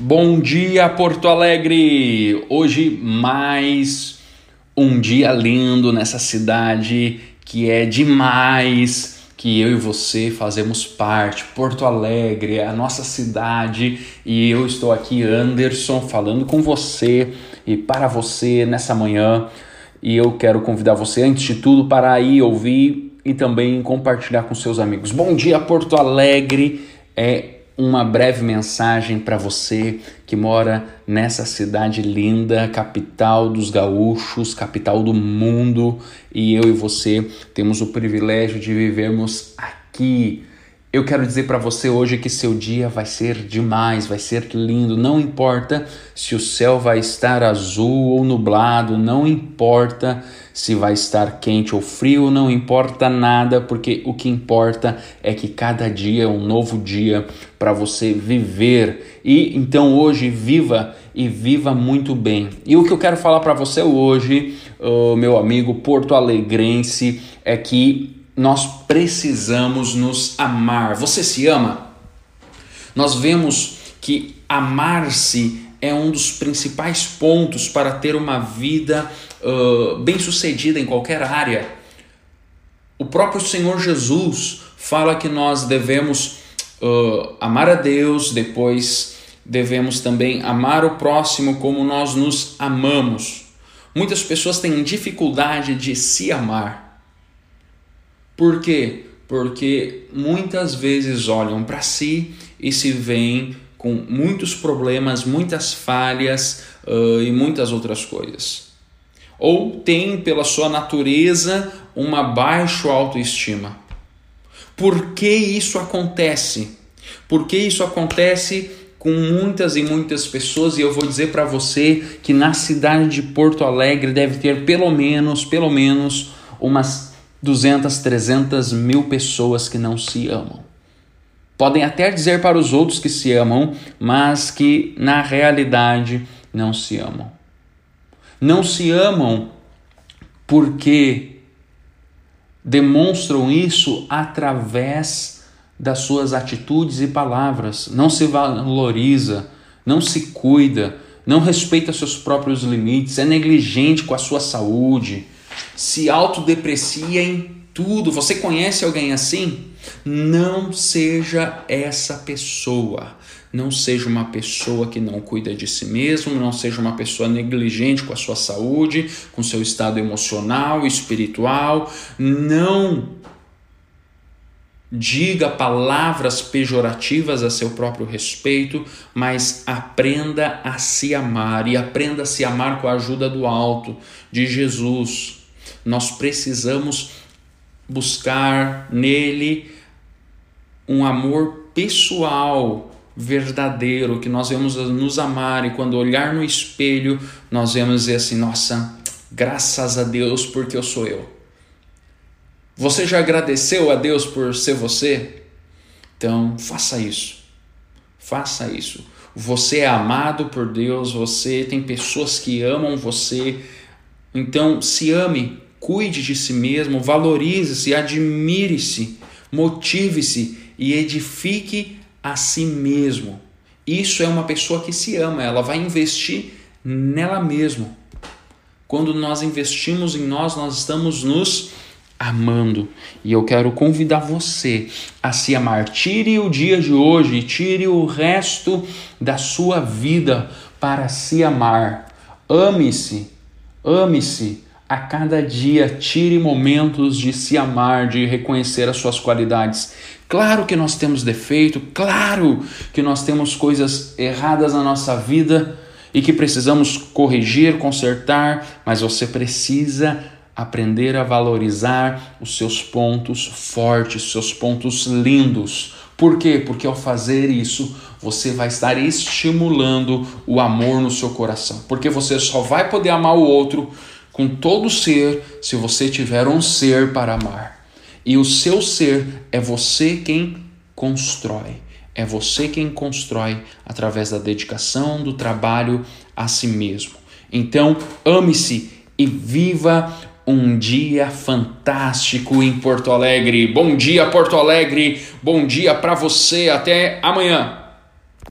Bom 0.00 0.38
dia, 0.38 0.88
Porto 0.88 1.26
Alegre! 1.26 2.46
Hoje 2.48 2.88
mais 3.02 4.20
um 4.76 5.00
dia 5.00 5.32
lindo 5.32 5.92
nessa 5.92 6.20
cidade 6.20 7.18
que 7.44 7.68
é 7.68 7.84
demais, 7.84 9.18
que 9.36 9.60
eu 9.60 9.72
e 9.72 9.74
você 9.74 10.30
fazemos 10.30 10.86
parte. 10.86 11.46
Porto 11.46 11.84
Alegre 11.84 12.60
a 12.60 12.72
nossa 12.72 13.02
cidade 13.02 13.98
e 14.24 14.48
eu 14.48 14.64
estou 14.66 14.92
aqui, 14.92 15.24
Anderson, 15.24 16.00
falando 16.02 16.46
com 16.46 16.62
você 16.62 17.32
e 17.66 17.76
para 17.76 18.06
você 18.06 18.64
nessa 18.64 18.94
manhã. 18.94 19.48
E 20.00 20.16
eu 20.16 20.30
quero 20.34 20.60
convidar 20.60 20.94
você, 20.94 21.24
antes 21.24 21.42
de 21.42 21.56
tudo, 21.56 21.88
para 21.88 22.20
ir 22.20 22.40
ouvir 22.40 23.18
e 23.24 23.34
também 23.34 23.82
compartilhar 23.82 24.44
com 24.44 24.54
seus 24.54 24.78
amigos. 24.78 25.10
Bom 25.10 25.34
dia, 25.34 25.58
Porto 25.58 25.96
Alegre! 25.96 26.86
É 27.16 27.57
uma 27.78 28.04
breve 28.04 28.42
mensagem 28.42 29.20
para 29.20 29.38
você 29.38 30.00
que 30.26 30.34
mora 30.34 30.84
nessa 31.06 31.46
cidade 31.46 32.02
linda, 32.02 32.66
capital 32.66 33.48
dos 33.48 33.70
gaúchos, 33.70 34.52
capital 34.52 35.00
do 35.00 35.14
mundo, 35.14 36.00
e 36.34 36.56
eu 36.56 36.64
e 36.64 36.72
você 36.72 37.24
temos 37.54 37.80
o 37.80 37.86
privilégio 37.86 38.58
de 38.58 38.74
vivermos 38.74 39.54
aqui. 39.56 40.44
Eu 40.90 41.04
quero 41.04 41.26
dizer 41.26 41.42
para 41.46 41.58
você 41.58 41.90
hoje 41.90 42.16
que 42.16 42.30
seu 42.30 42.54
dia 42.54 42.88
vai 42.88 43.04
ser 43.04 43.34
demais, 43.34 44.06
vai 44.06 44.18
ser 44.18 44.48
lindo. 44.54 44.96
Não 44.96 45.20
importa 45.20 45.84
se 46.14 46.34
o 46.34 46.40
céu 46.40 46.80
vai 46.80 46.98
estar 46.98 47.42
azul 47.42 48.06
ou 48.06 48.24
nublado, 48.24 48.96
não 48.96 49.26
importa 49.26 50.24
se 50.54 50.74
vai 50.74 50.94
estar 50.94 51.40
quente 51.40 51.74
ou 51.74 51.82
frio, 51.82 52.30
não 52.30 52.50
importa 52.50 53.10
nada, 53.10 53.60
porque 53.60 54.00
o 54.06 54.14
que 54.14 54.30
importa 54.30 54.96
é 55.22 55.34
que 55.34 55.48
cada 55.48 55.90
dia 55.90 56.24
é 56.24 56.26
um 56.26 56.40
novo 56.40 56.78
dia 56.78 57.26
para 57.58 57.74
você 57.74 58.14
viver. 58.14 59.20
E 59.22 59.54
então 59.58 59.94
hoje 59.94 60.30
viva 60.30 60.94
e 61.14 61.28
viva 61.28 61.74
muito 61.74 62.14
bem. 62.14 62.48
E 62.64 62.78
o 62.78 62.84
que 62.84 62.90
eu 62.90 62.98
quero 62.98 63.18
falar 63.18 63.40
para 63.40 63.52
você 63.52 63.82
hoje, 63.82 64.56
oh, 64.78 65.14
meu 65.16 65.36
amigo 65.36 65.74
porto 65.74 66.14
alegrense, 66.14 67.20
é 67.44 67.58
que 67.58 68.17
nós 68.38 68.84
precisamos 68.86 69.96
nos 69.96 70.38
amar. 70.38 70.94
Você 70.94 71.24
se 71.24 71.48
ama? 71.48 71.88
Nós 72.94 73.16
vemos 73.16 73.78
que 74.00 74.36
amar-se 74.48 75.66
é 75.82 75.92
um 75.92 76.12
dos 76.12 76.30
principais 76.30 77.04
pontos 77.04 77.68
para 77.68 77.90
ter 77.94 78.14
uma 78.14 78.38
vida 78.38 79.10
uh, 79.42 79.98
bem-sucedida 79.98 80.78
em 80.78 80.86
qualquer 80.86 81.20
área. 81.20 81.68
O 82.96 83.06
próprio 83.06 83.40
Senhor 83.40 83.80
Jesus 83.80 84.60
fala 84.76 85.16
que 85.16 85.28
nós 85.28 85.64
devemos 85.64 86.36
uh, 86.80 87.34
amar 87.40 87.68
a 87.68 87.74
Deus, 87.74 88.30
depois 88.30 89.16
devemos 89.44 89.98
também 89.98 90.44
amar 90.44 90.84
o 90.84 90.90
próximo 90.90 91.56
como 91.56 91.82
nós 91.82 92.14
nos 92.14 92.54
amamos. 92.56 93.46
Muitas 93.92 94.22
pessoas 94.22 94.60
têm 94.60 94.84
dificuldade 94.84 95.74
de 95.74 95.96
se 95.96 96.30
amar. 96.30 96.87
Por 98.38 98.60
quê? 98.62 99.04
Porque 99.28 100.06
muitas 100.10 100.74
vezes 100.74 101.28
olham 101.28 101.62
para 101.62 101.82
si 101.82 102.30
e 102.58 102.72
se 102.72 102.90
veem 102.90 103.54
com 103.76 103.92
muitos 103.92 104.54
problemas, 104.54 105.24
muitas 105.24 105.74
falhas 105.74 106.62
uh, 106.86 107.20
e 107.20 107.30
muitas 107.30 107.70
outras 107.70 108.06
coisas 108.06 108.68
ou 109.38 109.80
tem 109.80 110.18
pela 110.20 110.42
sua 110.42 110.68
natureza 110.68 111.72
uma 111.94 112.22
baixa 112.22 112.88
autoestima. 112.88 113.78
Por 114.76 115.12
que 115.12 115.28
isso 115.28 115.78
acontece? 115.78 116.76
Por 117.28 117.46
que 117.46 117.56
isso 117.56 117.84
acontece 117.84 118.70
com 118.98 119.12
muitas 119.12 119.76
e 119.76 119.82
muitas 119.82 120.26
pessoas 120.26 120.76
e 120.76 120.80
eu 120.80 120.92
vou 120.92 121.06
dizer 121.06 121.30
para 121.30 121.44
você 121.44 122.02
que 122.22 122.32
na 122.32 122.52
cidade 122.52 123.08
de 123.08 123.22
Porto 123.22 123.64
Alegre 123.64 124.12
deve 124.12 124.38
ter 124.38 124.64
pelo 124.64 124.90
menos, 124.90 125.44
pelo 125.44 125.70
menos 125.70 126.32
umas 126.60 127.07
200, 127.42 127.98
300 127.98 128.72
mil 128.72 129.04
pessoas 129.04 129.68
que 129.68 129.78
não 129.78 129.96
se 129.96 130.28
amam. 130.28 130.60
Podem 131.56 131.84
até 131.84 132.10
dizer 132.10 132.40
para 132.40 132.58
os 132.58 132.72
outros 132.72 132.98
que 132.98 133.08
se 133.08 133.32
amam, 133.32 133.74
mas 133.98 134.50
que 134.50 134.94
na 134.96 135.22
realidade 135.22 136.26
não 136.52 136.72
se 136.72 136.98
amam. 136.98 137.30
Não 138.40 138.62
se 138.62 138.90
amam 138.90 139.50
porque 140.46 141.38
demonstram 142.64 143.50
isso 143.50 144.06
através 144.08 145.44
das 145.78 146.00
suas 146.00 146.32
atitudes 146.32 147.00
e 147.00 147.08
palavras, 147.08 147.88
não 147.92 148.10
se 148.10 148.26
valoriza, 148.26 149.48
não 149.86 150.00
se 150.00 150.32
cuida, 150.32 150.96
não 151.24 151.40
respeita 151.40 151.92
seus 151.92 152.16
próprios 152.16 152.62
limites, 152.62 153.18
é 153.18 153.24
negligente 153.24 154.02
com 154.02 154.14
a 154.14 154.18
sua 154.18 154.40
saúde, 154.40 155.26
se 155.76 156.08
autodeprecia 156.10 157.22
em 157.22 157.58
tudo. 157.72 158.10
Você 158.10 158.36
conhece 158.36 158.84
alguém 158.84 159.12
assim? 159.12 159.66
Não 160.04 160.72
seja 160.72 161.64
essa 161.68 162.14
pessoa. 162.18 163.16
Não 163.52 163.70
seja 163.70 164.08
uma 164.08 164.26
pessoa 164.26 164.88
que 164.88 165.00
não 165.00 165.20
cuida 165.20 165.54
de 165.54 165.66
si 165.66 165.86
mesmo, 165.86 166.34
não 166.34 166.52
seja 166.52 166.80
uma 166.80 166.96
pessoa 166.96 167.28
negligente 167.28 168.02
com 168.02 168.12
a 168.12 168.16
sua 168.16 168.36
saúde, 168.36 169.10
com 169.32 169.42
seu 169.42 169.62
estado 169.62 169.98
emocional, 169.98 170.86
espiritual. 170.86 171.90
Não 172.18 173.16
diga 174.90 175.50
palavras 175.50 176.40
pejorativas 176.40 177.42
a 177.42 177.50
seu 177.50 177.70
próprio 177.70 178.06
respeito, 178.06 178.84
mas 179.14 179.62
aprenda 179.66 180.60
a 180.64 180.78
se 180.78 181.14
amar 181.14 181.68
e 181.68 181.76
aprenda 181.76 182.22
a 182.22 182.26
se 182.26 182.44
amar 182.44 182.80
com 182.80 182.88
a 182.88 182.92
ajuda 182.92 183.28
do 183.28 183.46
alto, 183.46 183.96
de 184.32 184.46
Jesus. 184.46 185.37
Nós 185.88 186.10
precisamos 186.10 187.12
buscar 187.88 188.88
nele 188.92 189.74
um 190.86 191.02
amor 191.02 191.70
pessoal 191.74 192.94
verdadeiro, 193.16 194.20
que 194.20 194.28
nós 194.28 194.50
vemos 194.50 194.76
nos 194.76 195.18
amar 195.18 195.64
e 195.64 195.70
quando 195.70 195.96
olhar 195.96 196.34
no 196.34 196.44
espelho, 196.44 197.18
nós 197.50 197.72
vemos 197.72 198.02
dizer 198.02 198.16
assim: 198.16 198.36
nossa, 198.36 198.98
graças 199.32 199.96
a 199.96 200.04
Deus 200.04 200.44
porque 200.44 200.76
eu 200.76 200.82
sou 200.82 201.06
eu. 201.06 201.26
Você 202.76 203.06
já 203.06 203.18
agradeceu 203.20 203.90
a 203.90 203.94
Deus 203.94 204.26
por 204.26 204.54
ser 204.54 204.74
você? 204.74 205.42
Então, 206.18 206.58
faça 206.58 206.98
isso. 206.98 207.38
Faça 208.18 208.70
isso. 208.70 209.06
Você 209.34 209.78
é 209.78 209.86
amado 209.86 210.50
por 210.50 210.70
Deus, 210.70 211.12
você 211.12 211.64
tem 211.64 211.82
pessoas 211.82 212.38
que 212.38 212.62
amam 212.62 212.94
você. 212.94 213.58
Então, 214.34 214.82
se 214.82 215.12
ame, 215.12 215.66
cuide 215.80 216.22
de 216.22 216.34
si 216.34 216.52
mesmo, 216.52 217.00
valorize-se, 217.00 217.94
admire-se, 217.94 219.18
motive-se 219.50 220.58
e 220.78 220.94
edifique 220.94 221.98
a 222.22 222.36
si 222.36 222.64
mesmo. 222.64 223.40
Isso 223.86 224.22
é 224.22 224.28
uma 224.28 224.44
pessoa 224.44 224.82
que 224.82 224.92
se 224.92 225.16
ama, 225.16 225.42
ela 225.42 225.62
vai 225.62 225.78
investir 225.78 226.54
nela 226.84 227.42
mesma. 227.42 227.96
Quando 228.86 229.14
nós 229.14 229.42
investimos 229.42 230.14
em 230.14 230.26
nós, 230.26 230.56
nós 230.56 230.78
estamos 230.78 231.22
nos 231.22 231.70
amando. 232.18 232.88
E 233.22 233.32
eu 233.32 233.44
quero 233.44 233.70
convidar 233.72 234.20
você 234.20 234.88
a 235.22 235.32
se 235.32 235.54
amar. 235.54 235.88
Tire 235.88 236.38
o 236.38 236.50
dia 236.50 236.80
de 236.80 236.92
hoje, 236.92 237.42
tire 237.42 237.86
o 237.86 238.06
resto 238.06 238.86
da 239.20 239.38
sua 239.38 239.80
vida 239.80 240.50
para 240.80 241.08
se 241.08 241.44
amar. 241.44 242.08
Ame-se, 242.48 243.30
ame-se 243.84 244.64
a 244.88 244.96
cada 244.96 245.42
dia 245.42 245.88
tire 246.00 246.38
momentos 246.38 247.18
de 247.18 247.32
se 247.32 247.58
amar, 247.58 248.08
de 248.08 248.24
reconhecer 248.24 248.88
as 248.88 248.96
suas 248.96 249.20
qualidades. 249.20 249.92
Claro 250.26 250.64
que 250.64 250.74
nós 250.74 250.96
temos 250.96 251.22
defeito, 251.22 251.80
claro 251.92 252.64
que 252.92 253.02
nós 253.02 253.22
temos 253.22 253.54
coisas 253.54 254.18
erradas 254.18 254.72
na 254.72 254.82
nossa 254.82 255.16
vida 255.16 255.78
e 256.14 256.22
que 256.22 256.32
precisamos 256.32 256.96
corrigir, 256.96 257.78
consertar, 257.78 258.82
mas 258.84 259.02
você 259.02 259.26
precisa 259.26 260.24
aprender 260.56 261.16
a 261.16 261.22
valorizar 261.22 262.36
os 262.40 262.56
seus 262.56 262.82
pontos 262.82 263.46
fortes, 263.46 264.32
seus 264.32 264.52
pontos 264.52 265.06
lindos. 265.06 265.94
Por 266.16 266.38
quê? 266.38 266.62
Porque 266.66 266.86
ao 266.86 266.96
fazer 266.96 267.48
isso, 267.48 267.94
você 268.20 268.50
vai 268.50 268.66
estar 268.66 268.98
estimulando 268.98 270.26
o 270.46 270.58
amor 270.58 271.00
no 271.00 271.10
seu 271.10 271.30
coração. 271.30 271.84
Porque 271.86 272.10
você 272.10 272.40
só 272.40 272.60
vai 272.62 272.90
poder 272.90 273.10
amar 273.10 273.36
o 273.36 273.42
outro 273.42 273.92
com 274.38 274.46
todo 274.46 274.88
ser 274.88 275.58
se 275.60 275.74
você 275.74 276.08
tiver 276.08 276.46
um 276.46 276.62
ser 276.62 277.12
para 277.12 277.34
amar. 277.34 277.84
E 278.24 278.36
o 278.36 278.44
seu 278.44 278.80
ser 278.80 279.26
é 279.50 279.58
você 279.58 280.18
quem 280.24 280.58
constrói. 280.94 281.82
É 282.14 282.24
você 282.24 282.68
quem 282.68 282.88
constrói 282.88 283.58
através 283.84 284.30
da 284.30 284.38
dedicação, 284.38 285.24
do 285.24 285.32
trabalho 285.32 286.06
a 286.36 286.46
si 286.46 286.68
mesmo. 286.68 287.14
Então, 287.52 287.96
ame-se 288.24 289.02
e 289.18 289.26
viva 289.26 290.16
um 290.46 290.78
dia 290.78 291.30
fantástico 291.30 292.62
em 292.62 292.78
Porto 292.78 293.10
Alegre. 293.10 293.66
Bom 293.66 293.96
dia, 293.96 294.26
Porto 294.26 294.54
Alegre. 294.54 295.20
Bom 295.42 295.66
dia 295.66 295.96
para 295.96 296.14
você. 296.14 296.68
Até 296.68 297.18
amanhã. 297.22 297.87